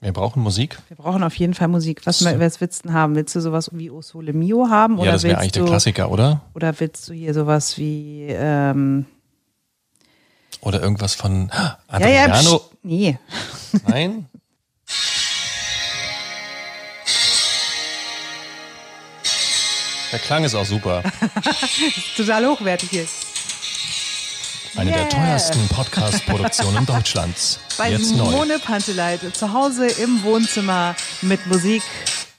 [0.00, 0.78] Wir brauchen Musik.
[0.88, 2.04] Wir brauchen auf jeden Fall Musik.
[2.04, 3.14] Was, was willst du denn haben?
[3.14, 4.98] Willst du sowas wie O Sole Mio haben?
[4.98, 6.42] Ja, das wäre eigentlich du, der Klassiker, oder?
[6.54, 9.06] Oder willst du hier sowas wie ähm,
[10.60, 12.58] Oder irgendwas von Ja, ja, Adriano.
[12.58, 13.18] psch, nee.
[13.88, 14.26] Nein?
[20.12, 21.02] Der Klang ist auch super.
[22.16, 23.06] Total hochwertig hier.
[24.76, 25.08] Eine der Yeah.
[25.08, 27.58] teuersten Podcast-Produktionen Deutschlands.
[27.78, 28.24] Bei Jetzt neu.
[28.26, 31.82] Simone Panteleit zu Hause im Wohnzimmer mit Musik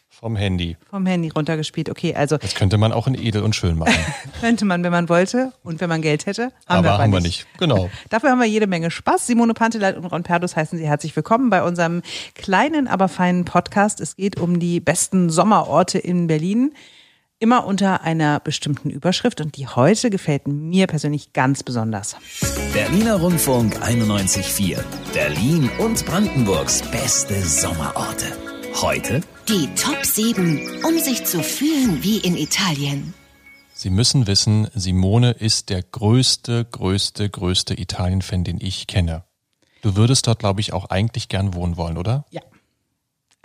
[0.09, 0.77] Vom Handy.
[0.89, 1.89] vom Handy runtergespielt.
[1.89, 3.93] Okay, also Das könnte man auch in edel und schön machen.
[4.41, 6.43] könnte man, wenn man wollte und wenn man Geld hätte.
[6.43, 7.47] Haben aber wir aber haben wir nicht.
[7.57, 7.89] Genau.
[8.09, 9.25] Dafür haben wir jede Menge Spaß.
[9.27, 12.01] Simone Panteleit und Ron Perdus heißen Sie herzlich willkommen bei unserem
[12.35, 13.99] kleinen, aber feinen Podcast.
[14.01, 16.73] Es geht um die besten Sommerorte in Berlin.
[17.39, 22.15] Immer unter einer bestimmten Überschrift und die heute gefällt mir persönlich ganz besonders.
[22.73, 24.83] Berliner Rundfunk 91.4.
[25.13, 28.25] Berlin und Brandenburgs beste Sommerorte.
[28.81, 33.13] Heute Die Top 7, um sich zu fühlen wie in Italien.
[33.71, 39.25] Sie müssen wissen, Simone ist der größte, größte, größte Italien-Fan, den ich kenne.
[39.83, 42.25] Du würdest dort, glaube ich, auch eigentlich gern wohnen wollen, oder?
[42.31, 42.41] Ja.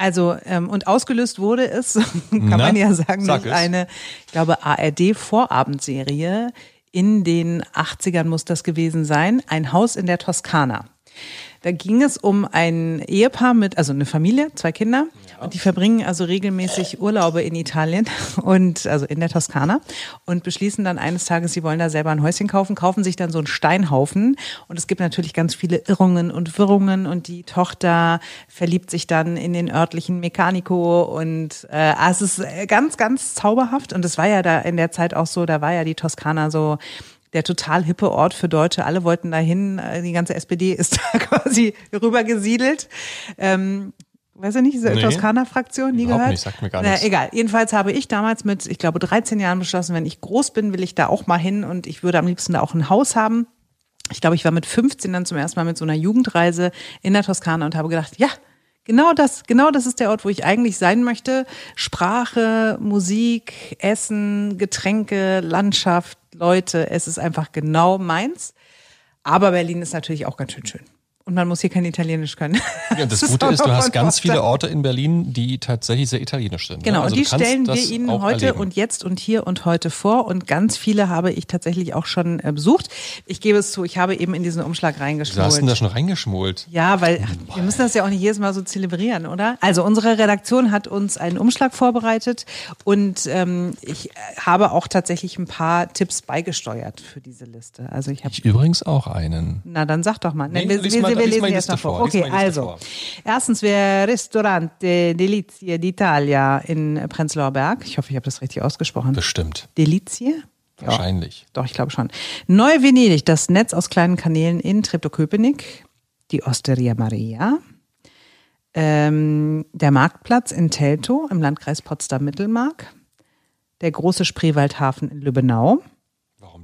[0.03, 1.95] Also, ähm, und ausgelöst wurde es,
[2.31, 3.87] kann Na, man ja sagen, sag durch eine,
[4.27, 6.53] ich glaube, ARD-Vorabendserie.
[6.91, 9.43] In den 80ern muss das gewesen sein.
[9.47, 10.87] Ein Haus in der Toskana.
[11.61, 15.07] Da ging es um ein Ehepaar mit, also eine Familie, zwei Kinder.
[15.49, 18.07] Die verbringen also regelmäßig Urlaube in Italien
[18.43, 19.81] und also in der Toskana
[20.25, 23.31] und beschließen dann eines Tages, sie wollen da selber ein Häuschen kaufen, kaufen sich dann
[23.31, 24.37] so einen Steinhaufen.
[24.69, 29.37] Und es gibt natürlich ganz viele Irrungen und Wirrungen und die Tochter verliebt sich dann
[29.37, 33.93] in den örtlichen Mecanico und äh, es ist äh, ganz, ganz zauberhaft.
[33.93, 36.51] Und es war ja da in der Zeit auch so, da war ja die Toskana
[36.51, 36.79] so
[37.33, 38.85] der total hippe Ort für Deutsche.
[38.85, 39.79] Alle wollten dahin.
[39.79, 42.89] Äh, Die ganze SPD ist da quasi rübergesiedelt.
[43.39, 43.93] Ähm,
[44.43, 45.01] weiß ich nicht, diese Nee.
[45.01, 46.31] Toskana-Fraktion, nie gehört?
[46.31, 47.05] nicht, sagt mir gar Na, nichts.
[47.05, 47.29] egal.
[47.33, 50.83] Jedenfalls habe ich damals mit, ich glaube, 13 Jahren beschlossen, wenn ich groß bin, will
[50.83, 53.47] ich da auch mal hin und ich würde am liebsten da auch ein Haus haben.
[54.11, 57.13] Ich glaube, ich war mit 15 dann zum ersten Mal mit so einer Jugendreise in
[57.15, 58.29] der Toskana und habe gedacht, ja,
[58.85, 61.47] genau das, genau das ist der Ort, wo ich eigentlich sein möchte.
[61.77, 68.55] Sprache, Musik, Essen, Getränke, Landschaft, Leute, es ist einfach genau meins.
[69.23, 70.83] Aber Berlin ist natürlich auch ganz schön schön.
[71.25, 72.61] Und man muss hier kein Italienisch können.
[72.99, 74.43] Ja, das ist Gute ist, du hast ganz viele.
[74.43, 76.79] Orte in Berlin, die tatsächlich sehr italienisch sind.
[76.79, 76.83] ne?
[76.83, 78.61] Genau, Also und die stellen wir das Ihnen heute erleben.
[78.61, 80.27] und jetzt und hier und heute vor.
[80.27, 82.91] Und ganz viele habe ich tatsächlich auch schon äh, besucht.
[83.25, 85.79] Ich gebe es zu, ich habe eben in diesen Umschlag Du hast denn da reingeschmult.
[85.79, 86.67] schon reingeschmult.
[86.71, 89.57] Ja, weil ach, wir müssen das ja auch nicht jedes Mal so zelebrieren, oder?
[89.63, 92.45] Also unsere Redaktion hat uns einen Umschlag vorbereitet
[92.85, 97.91] und ähm, ich äh, habe auch tatsächlich ein paar Tipps beigesteuert für diese Liste.
[97.91, 99.63] Also ich habe Ich übrigens auch einen.
[99.65, 100.49] na, dann sag doch mal.
[100.49, 101.99] Nee, wir, wir, mal- wir lies lesen mal die erst Liste mal vor.
[101.99, 102.63] vor, Okay, also.
[102.63, 102.79] vor.
[103.25, 107.85] Erstens wäre Ristorante Delizie d'Italia in Prenzlauer Berg.
[107.87, 109.13] Ich hoffe, ich habe das richtig ausgesprochen.
[109.13, 109.69] Bestimmt.
[109.79, 110.43] Delizie?
[110.81, 111.47] Ja, Wahrscheinlich.
[111.53, 112.09] doch, ich glaube schon.
[112.49, 115.85] Neu-Venedig, das Netz aus kleinen Kanälen in Treptow-Köpenick.
[116.33, 117.59] Die Osteria Maria.
[118.75, 122.93] Ähm, der Marktplatz in Teltow im Landkreis Potsdam-Mittelmark.
[123.83, 125.83] Der große Spreewaldhafen in Lübbenau.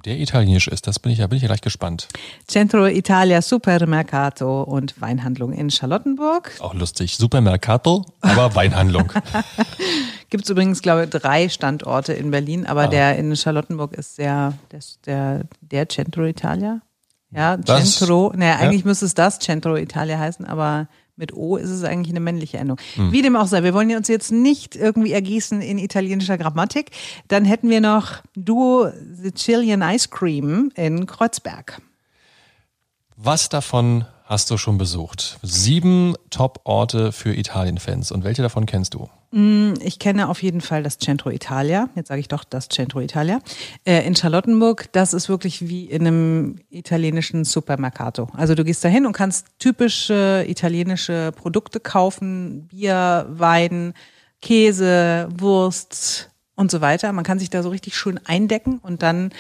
[0.09, 2.09] Der italienisch ist, das bin ich, da bin ich ja gleich gespannt.
[2.47, 6.51] Centro Italia Supermercato und Weinhandlung in Charlottenburg.
[6.61, 7.19] Auch lustig.
[7.19, 9.13] Supermercato, aber Weinhandlung.
[10.31, 12.87] Gibt es übrigens, glaube ich, drei Standorte in Berlin, aber Ah.
[12.87, 16.81] der in Charlottenburg ist sehr, der, der, der Centro Italia.
[17.31, 20.89] Ja, Das- Centro, naja, eigentlich müsste es das Centro Italia heißen, aber
[21.19, 22.79] mit O ist es eigentlich eine männliche Endung.
[22.95, 23.13] Hm.
[23.13, 26.93] Wie dem auch sei, wir wollen uns jetzt nicht irgendwie ergießen in italienischer Grammatik.
[27.27, 31.83] Dann hätten wir noch Duo Sicilian Ice Cream in Kreuzberg.
[33.17, 35.39] Was davon hast du schon besucht?
[35.43, 38.13] Sieben Top-Orte für Italien-Fans.
[38.13, 39.09] Und welche davon kennst du?
[39.81, 41.89] Ich kenne auf jeden Fall das Centro Italia.
[41.95, 43.41] Jetzt sage ich doch das Centro Italia.
[43.85, 48.29] Äh, in Charlottenburg, das ist wirklich wie in einem italienischen Supermercato.
[48.35, 52.69] Also du gehst dahin und kannst typische italienische Produkte kaufen.
[52.69, 53.95] Bier, Wein,
[54.43, 57.13] Käse, Wurst und so weiter.
[57.13, 59.31] Man kann sich da so richtig schön eindecken und dann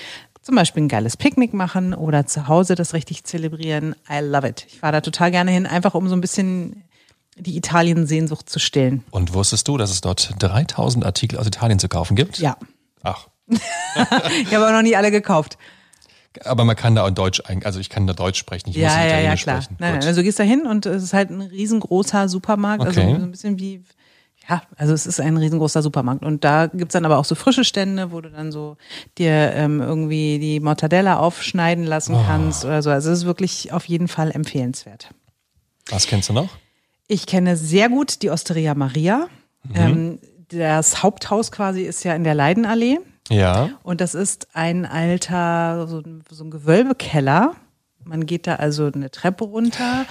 [0.49, 3.95] zum Beispiel ein geiles Picknick machen oder zu Hause das richtig zelebrieren.
[4.11, 4.65] I love it.
[4.67, 6.85] Ich fahre da total gerne hin, einfach um so ein bisschen
[7.37, 9.05] die Italien-Sehnsucht zu stillen.
[9.11, 12.39] Und wusstest du, dass es dort 3000 Artikel aus Italien zu kaufen gibt?
[12.39, 12.56] Ja.
[13.03, 13.29] Ach.
[14.41, 15.59] Ich habe auch noch nie alle gekauft.
[16.45, 18.89] Aber man kann da auch Deutsch, also ich kann da Deutsch sprechen, ich muss ja,
[18.89, 19.61] nicht ja, ja, Italienisch klar.
[19.61, 19.77] sprechen.
[19.81, 22.87] Nein, nein, also du gehst da hin und es ist halt ein riesengroßer Supermarkt.
[22.87, 23.03] Okay.
[23.03, 23.85] Also so ein bisschen wie,
[24.49, 26.25] ja, also es ist ein riesengroßer Supermarkt.
[26.25, 28.77] Und da gibt's dann aber auch so frische Stände, wo du dann so
[29.19, 32.25] dir ähm, irgendwie die Mortadella aufschneiden lassen Oh.
[32.27, 32.91] kannst oder so.
[32.91, 35.11] Also es ist wirklich auf jeden Fall empfehlenswert.
[35.91, 36.49] Was kennst du noch?
[37.06, 39.27] Ich kenne sehr gut die Osteria Maria.
[39.75, 40.19] Ähm,
[40.49, 43.00] das Haupthaus quasi ist ja in der Leidenallee.
[43.31, 43.71] Ja.
[43.83, 47.55] Und das ist ein alter, so so ein Gewölbekeller.
[48.05, 50.06] Man geht da also eine Treppe runter.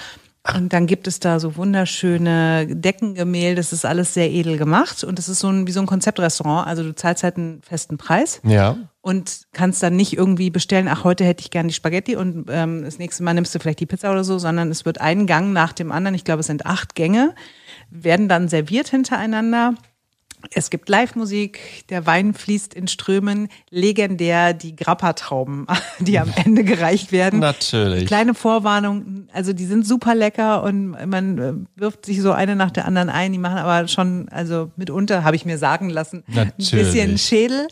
[0.55, 3.55] Und dann gibt es da so wunderschöne Deckengemälde.
[3.55, 5.03] Das ist alles sehr edel gemacht.
[5.03, 6.67] Und das ist so ein, wie so ein Konzeptrestaurant.
[6.67, 8.77] Also du zahlst halt einen festen Preis Ja.
[9.01, 12.83] und kannst dann nicht irgendwie bestellen, ach, heute hätte ich gern die Spaghetti und ähm,
[12.83, 15.53] das nächste Mal nimmst du vielleicht die Pizza oder so, sondern es wird ein Gang
[15.53, 17.33] nach dem anderen, ich glaube, es sind acht Gänge,
[17.89, 19.73] werden dann serviert hintereinander.
[20.51, 25.65] Es gibt Live-Musik, der Wein fließt in Strömen, legendär die Grappa-Trauben,
[25.99, 27.39] die am Ende gereicht werden.
[27.39, 28.05] Natürlich.
[28.05, 32.69] Kleine Vorwarnung, also die sind super lecker und man äh, wirft sich so eine nach
[32.71, 33.31] der anderen ein.
[33.31, 37.21] Die machen aber schon, also mitunter, habe ich mir sagen lassen, ein bisschen Natürlich.
[37.23, 37.67] Schädel.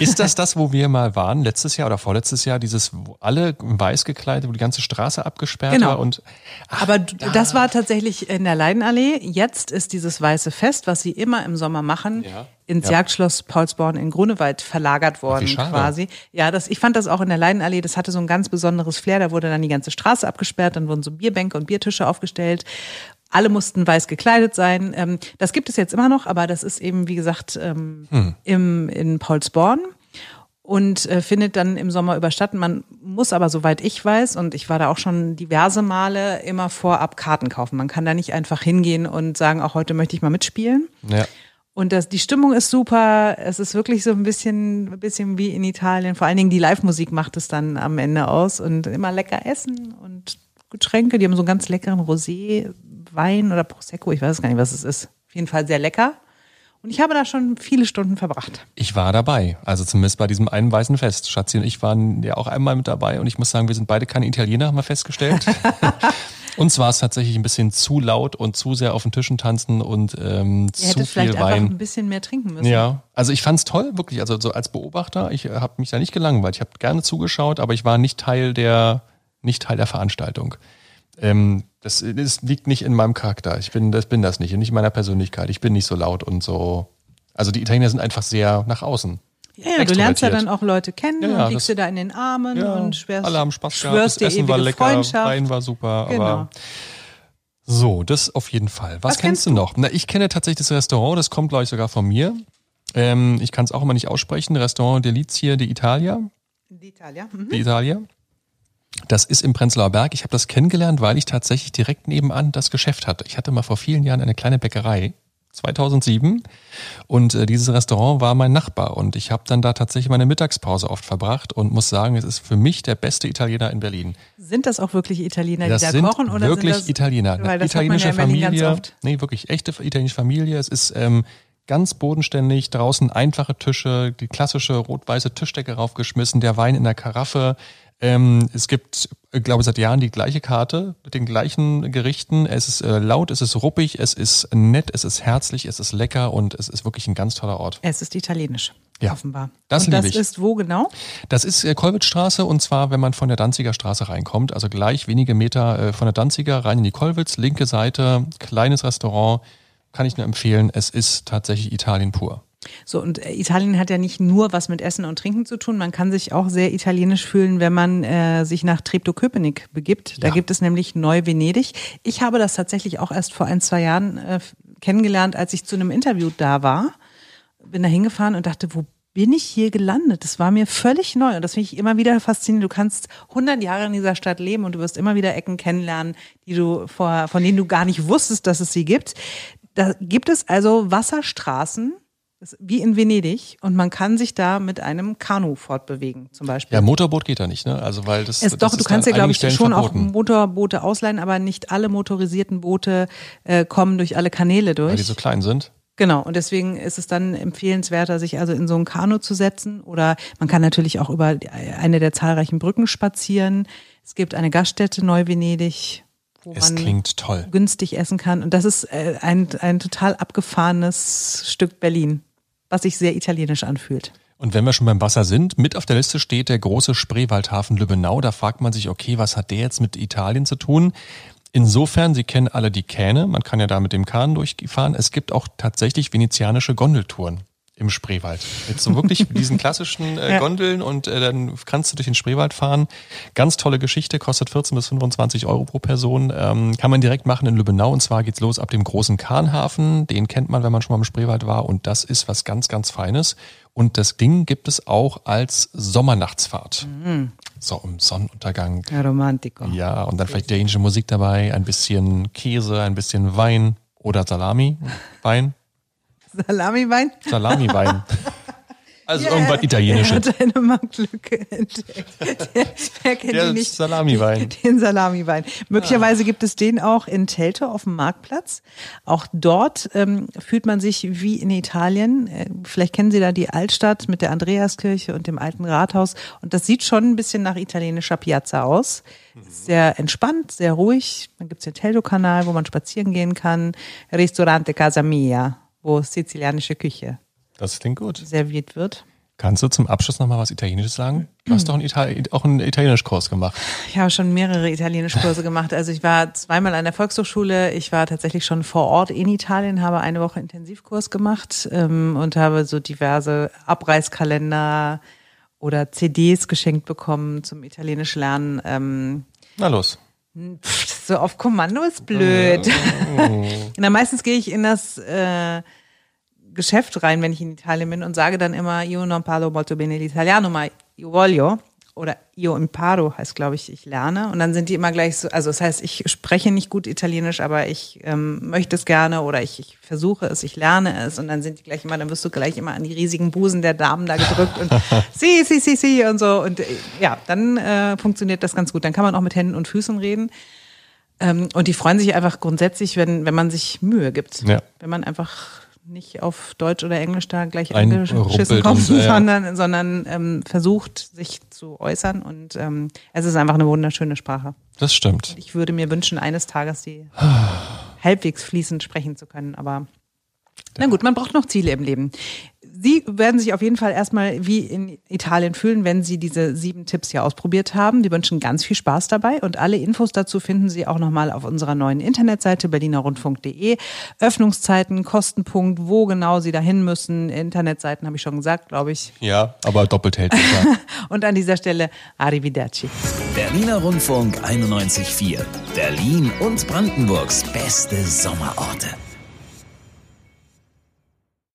[0.00, 3.54] Ist das das, wo wir mal waren, letztes Jahr oder vorletztes Jahr, dieses, wo alle
[3.60, 5.88] weiß gekleidet, wo die ganze Straße abgesperrt Genau.
[5.90, 6.20] war und
[6.68, 9.18] Aber d- das war tatsächlich in der Leidenallee.
[9.22, 12.46] Jetzt ist dieses Weiße Fest, was sie immer im Sommer machen, Ja.
[12.66, 12.92] ins Ja.
[12.92, 15.70] Jagdschloss Paulsborn in Grunewald verlagert worden schade.
[15.70, 16.08] quasi.
[16.32, 18.98] Ja, das, ich fand das auch in der Leidenallee, das hatte so ein ganz besonderes
[18.98, 19.18] Flair.
[19.18, 22.64] Da wurde dann die ganze Straße abgesperrt, dann wurden so Bierbänke und Biertische aufgestellt.
[23.30, 24.92] Alle mussten weiß gekleidet sein.
[24.96, 28.34] Ähm, das gibt es jetzt immer noch, aber das ist eben, wie gesagt, ähm, Hm.
[28.44, 29.80] im, in Paulsborn
[30.62, 32.58] und äh, findet dann im Sommer überstatten.
[32.58, 36.68] Man muss aber, soweit ich weiß, und ich war da auch schon diverse Male, immer
[36.68, 37.76] vorab Karten kaufen.
[37.76, 40.88] Man kann da nicht einfach hingehen und sagen, auch heute möchte ich mal mitspielen.
[41.08, 41.26] ja.
[41.78, 43.36] Und das, die Stimmung ist super.
[43.38, 46.16] Es ist wirklich so ein bisschen, ein bisschen wie in Italien.
[46.16, 49.94] Vor allen Dingen die Live-Musik macht es dann am Ende aus und immer lecker essen
[50.02, 50.40] und
[50.70, 51.20] Getränke.
[51.20, 52.74] Die haben so einen ganz leckeren Rosé,
[53.12, 54.10] Wein oder Prosecco.
[54.10, 55.04] Ich weiß gar nicht, was es ist.
[55.28, 56.14] Auf jeden Fall sehr lecker.
[56.82, 58.66] Und ich habe da schon viele Stunden verbracht.
[58.74, 61.30] Ich war dabei, also zumindest bei diesem einen weißen Fest.
[61.30, 63.86] Schatzi und ich waren ja auch einmal mit dabei und ich muss sagen, wir sind
[63.86, 65.46] beide keine Italiener, haben wir festgestellt.
[66.58, 69.80] Uns war es tatsächlich ein bisschen zu laut und zu sehr auf den Tischen tanzen
[69.80, 71.66] und ähm, Ihr zu hättet vielleicht viel einfach Wein.
[71.66, 72.66] ein bisschen mehr trinken müssen.
[72.66, 74.20] Ja, also ich fand's toll, wirklich.
[74.20, 76.56] Also so als Beobachter, ich habe mich da nicht gelangweilt.
[76.56, 79.02] Ich habe gerne zugeschaut, aber ich war nicht Teil der,
[79.42, 80.56] nicht Teil der Veranstaltung.
[81.20, 83.58] Ähm, das, das liegt nicht in meinem Charakter.
[83.58, 85.50] Ich bin das, bin das nicht, nicht in meiner Persönlichkeit.
[85.50, 86.88] Ich bin nicht so laut und so.
[87.34, 89.20] Also die Italiener sind einfach sehr nach außen.
[89.60, 91.88] Ja, ja, du lernst ja dann auch Leute kennen Ja, ja, und liegst dir da
[91.88, 94.76] in den Armen und schwörst, alle haben Spaß gehabt, schwörst das dir Essen war lecker,
[94.84, 95.26] Freundschaft.
[95.28, 96.22] Wein war super, Genau.
[96.24, 96.50] aber
[97.64, 98.98] so, das auf jeden Fall.
[99.02, 99.74] Was, Was kennst kennst du noch?
[99.76, 102.34] Na, ich kenne tatsächlich das Restaurant, das kommt glaube ich sogar von mir.
[102.94, 104.56] Ähm, ich kann es auch immer nicht aussprechen.
[104.56, 106.18] Restaurant Delizia di Italia.
[106.70, 107.28] Die Italia.
[107.30, 107.48] Mhm.
[107.50, 108.00] Die Italia.
[109.08, 110.14] Das ist im Prenzlauer Berg.
[110.14, 113.24] Ich habe das kennengelernt, weil ich tatsächlich direkt nebenan das Geschäft hatte.
[113.26, 115.12] Ich hatte mal vor vielen Jahren eine kleine Bäckerei,
[115.58, 116.42] 2007.
[117.06, 118.96] Und äh, dieses Restaurant war mein Nachbar.
[118.96, 122.38] Und ich habe dann da tatsächlich meine Mittagspause oft verbracht und muss sagen, es ist
[122.38, 124.14] für mich der beste Italiener in Berlin.
[124.36, 126.30] Sind das auch wirklich Italiener, Das die da sind kochen?
[126.30, 127.38] Oder wirklich sind das, Italiener.
[127.42, 128.60] Weil das italienische man ja Familie.
[128.62, 128.96] Ganz oft.
[129.02, 130.58] Nee, wirklich echte italienische Familie.
[130.58, 131.24] Es ist ähm,
[131.68, 137.56] ganz bodenständig, draußen einfache Tische, die klassische rot-weiße Tischdecke raufgeschmissen, der Wein in der Karaffe.
[138.00, 142.46] Ähm, es gibt, ich glaube, seit Jahren die gleiche Karte mit den gleichen Gerichten.
[142.46, 145.92] Es ist äh, laut, es ist ruppig, es ist nett, es ist herzlich, es ist
[145.92, 147.80] lecker und es ist wirklich ein ganz toller Ort.
[147.82, 149.50] Es ist italienisch, Ja, offenbar.
[149.66, 150.14] das und das ich.
[150.16, 150.88] ist wo genau?
[151.28, 155.08] Das ist äh, Kollwitzstraße und zwar, wenn man von der Danziger Straße reinkommt, also gleich
[155.08, 159.42] wenige Meter äh, von der Danziger rein in die Kollwitz, linke Seite, kleines Restaurant,
[159.90, 160.70] kann ich nur empfehlen.
[160.72, 162.44] Es ist tatsächlich Italien pur.
[162.84, 165.78] So, und äh, Italien hat ja nicht nur was mit Essen und Trinken zu tun.
[165.78, 170.22] Man kann sich auch sehr italienisch fühlen, wenn man äh, sich nach Treptow-Köpenick begibt.
[170.22, 170.34] Da Ja.
[170.34, 171.72] gibt es nämlich Neu-Venedig.
[172.02, 174.40] Ich habe das tatsächlich auch erst vor ein, zwei Jahren äh,
[174.80, 176.94] kennengelernt, als ich zu einem Interview da war.
[177.64, 178.84] Bin da hingefahren und dachte, wo
[179.14, 180.22] bin ich hier gelandet?
[180.24, 182.64] Das war mir völlig neu und das finde ich immer wieder faszinierend.
[182.64, 186.14] Du kannst 100 Jahre in dieser Stadt leben und du wirst immer wieder Ecken kennenlernen,
[186.46, 189.14] die du vor, von denen du gar nicht wusstest, dass es sie gibt.
[189.74, 191.94] Da gibt es also Wasserstraßen,
[192.40, 196.46] das ist wie in Venedig und man kann sich da mit einem Kanu fortbewegen, zum
[196.46, 196.74] Beispiel.
[196.74, 197.82] Ja, Motorboot geht da nicht, ne?
[197.82, 199.72] Also weil das, es, das doch, ist du kannst an ja, glaube ich, Stellen schon
[199.72, 203.08] verboten, auch Motorboote ausleihen, aber nicht alle motorisierten Boote
[203.44, 204.90] äh, kommen durch alle Kanäle durch.
[204.90, 205.72] weil die so klein sind.
[205.96, 209.80] Genau, und deswegen ist es dann empfehlenswerter, sich also in so ein Kanu zu setzen.
[209.80, 211.36] Oder man kann natürlich auch über
[211.76, 213.66] eine der zahlreichen Brücken spazieren.
[214.04, 216.04] Es gibt eine Gaststätte Neu-Venedig,
[216.44, 217.48] wo Es man klingt toll.
[217.50, 218.44] günstig essen kann.
[218.44, 222.22] Und das ist äh, ein, ein total abgefahrenes Stück Berlin,
[222.70, 224.12] was sich sehr italienisch anfühlt.
[224.36, 227.76] Und wenn wir schon beim Wasser sind, mit auf der Liste steht der große Spreewaldhafen
[227.76, 228.20] Lübbenau.
[228.20, 230.92] Da fragt man sich, okay, was hat der jetzt mit Italien zu tun?
[231.50, 234.94] Insofern, Sie kennen alle die Kähne, man kann ja da mit dem Kahn durchfahren.
[234.94, 237.40] Es gibt auch tatsächlich venezianische Gondeltouren
[237.78, 238.40] im Spreewald.
[238.68, 240.38] Mit so wirklich diesen klassischen äh.
[240.38, 242.88] Gondeln und äh, dann kannst du durch den Spreewald fahren.
[243.34, 246.32] Ganz tolle Geschichte, kostet 14 bis 25 Euro pro Person.
[246.36, 250.06] Ähm, kann man direkt machen in Lübbenau und zwar geht's los ab dem großen Kahnhafen.
[250.06, 252.68] Den kennt man, wenn man schon mal im Spreewald war und das ist was ganz,
[252.68, 253.36] ganz Feines.
[253.74, 256.88] Und das Ding gibt es auch als Sommernachtsfahrt.
[257.60, 258.84] So im Sonnenuntergang.
[258.90, 259.66] Ja, Romantico.
[259.66, 264.78] Ja, und dann vielleicht dänische Musik dabei, ein bisschen Käse, ein bisschen Wein oder Salami,
[265.22, 265.54] Wein,
[266.46, 267.10] Salami-Wein?
[267.28, 268.02] Salami-Wein.
[269.10, 270.26] Also Ja, irgendwas Er Italienisches.
[270.28, 272.20] hat eine Marktlücke entdeckt.
[272.54, 272.66] Der,
[273.02, 273.72] wer kennt Der ihn nicht?
[273.72, 274.50] Salami-Wein.
[274.62, 275.44] Den Salami-Wein.
[275.70, 278.60] Möglicherweise gibt es den auch in Teltow auf dem Marktplatz.
[279.06, 282.26] Auch dort ähm, fühlt man sich wie in Italien.
[282.26, 286.14] Äh, Vielleicht kennen Sie da die Altstadt mit der Andreaskirche und dem alten Rathaus.
[286.42, 289.04] Und das sieht schon ein bisschen nach italienischer Piazza aus.
[289.40, 291.30] Ist Sehr entspannt, sehr ruhig.
[291.38, 293.72] Dann gibt es den Teltow-Kanal, wo man spazieren gehen kann.
[294.12, 297.18] Ristorante Casa Mia, wo sizilianische Küche
[297.56, 298.18] Das klingt gut.
[298.18, 299.04] serviert wird.
[299.40, 301.28] Kannst du zum Abschluss nochmal was Italienisches sagen?
[301.44, 303.56] Du hast doch einen, Itali auch einen Italienischkurs gemacht.
[303.88, 305.72] Ich habe schon mehrere Italienischkurse gemacht.
[305.72, 307.70] Also ich war zweimal an der Volkshochschule.
[307.72, 312.34] Ich war tatsächlich schon vor Ort in Italien, habe eine Woche Intensivkurs gemacht ähm, und
[312.34, 315.00] habe so diverse Abreißkalender
[315.60, 318.60] oder CDs geschenkt bekommen zum Italienisch lernen.
[318.64, 319.24] Ähm,
[319.56, 319.98] Na los.
[320.36, 322.70] pff, so auf Kommando ist blöd.
[323.78, 325.62] Na, meistens gehe ich in das äh,
[326.52, 329.74] Geschäft rein, wenn ich in Italien bin und sage dann immer, io non parlo molto
[329.74, 331.58] bene l'italiano, ma io voglio.
[331.94, 334.30] Oder io imparo heißt, glaube ich, ich lerne.
[334.30, 337.40] Und dann sind die immer gleich so, also das heißt, ich spreche nicht gut Italienisch,
[337.40, 341.18] aber ich ähm, möchte es gerne oder ich, ich versuche es, ich lerne es.
[341.18, 343.62] Und dann sind die gleich immer, dann wirst du gleich immer an die riesigen Busen
[343.62, 344.70] der Damen da gedrückt und
[345.12, 346.42] si, si, si, si und so.
[346.42, 346.66] Und äh,
[347.00, 348.84] ja, dann äh, funktioniert das ganz gut.
[348.84, 350.30] Dann kann man auch mit Händen und Füßen reden.
[351.20, 354.42] Ähm, und die freuen sich einfach grundsätzlich, wenn, wenn man sich Mühe gibt.
[354.42, 354.62] Ja.
[354.78, 359.56] Wenn man einfach nicht auf Deutsch oder Englisch da gleich angeschissen kommt, und, äh, sondern,
[359.56, 362.22] sondern ähm, versucht, sich zu äußern.
[362.22, 364.54] Und ähm, es ist einfach eine wunderschöne Sprache.
[364.78, 365.34] Das stimmt.
[365.38, 367.06] Ich würde mir wünschen, eines Tages die
[368.02, 369.86] halbwegs fließend sprechen zu können, aber
[370.76, 372.12] na gut, man braucht noch Ziele im Leben.
[372.72, 376.86] Sie werden sich auf jeden Fall erstmal wie in Italien fühlen, wenn Sie diese sieben
[376.86, 378.04] Tipps hier ausprobiert haben.
[378.04, 381.44] Wir wünschen ganz viel Spaß dabei und alle Infos dazu finden Sie auch nochmal auf
[381.44, 383.76] unserer neuen Internetseite berlinerrundfunk.de.
[384.20, 387.30] Öffnungszeiten, Kostenpunkt, wo genau Sie dahin müssen.
[387.30, 389.12] Internetseiten habe ich schon gesagt, glaube ich.
[389.20, 390.34] Ja, aber doppelt hält.
[390.34, 390.76] Ja.
[391.08, 392.88] Und an dieser Stelle Arrivederci.
[393.34, 395.44] Berliner Rundfunk 91.4.
[395.74, 398.88] Berlin und Brandenburgs beste Sommerorte.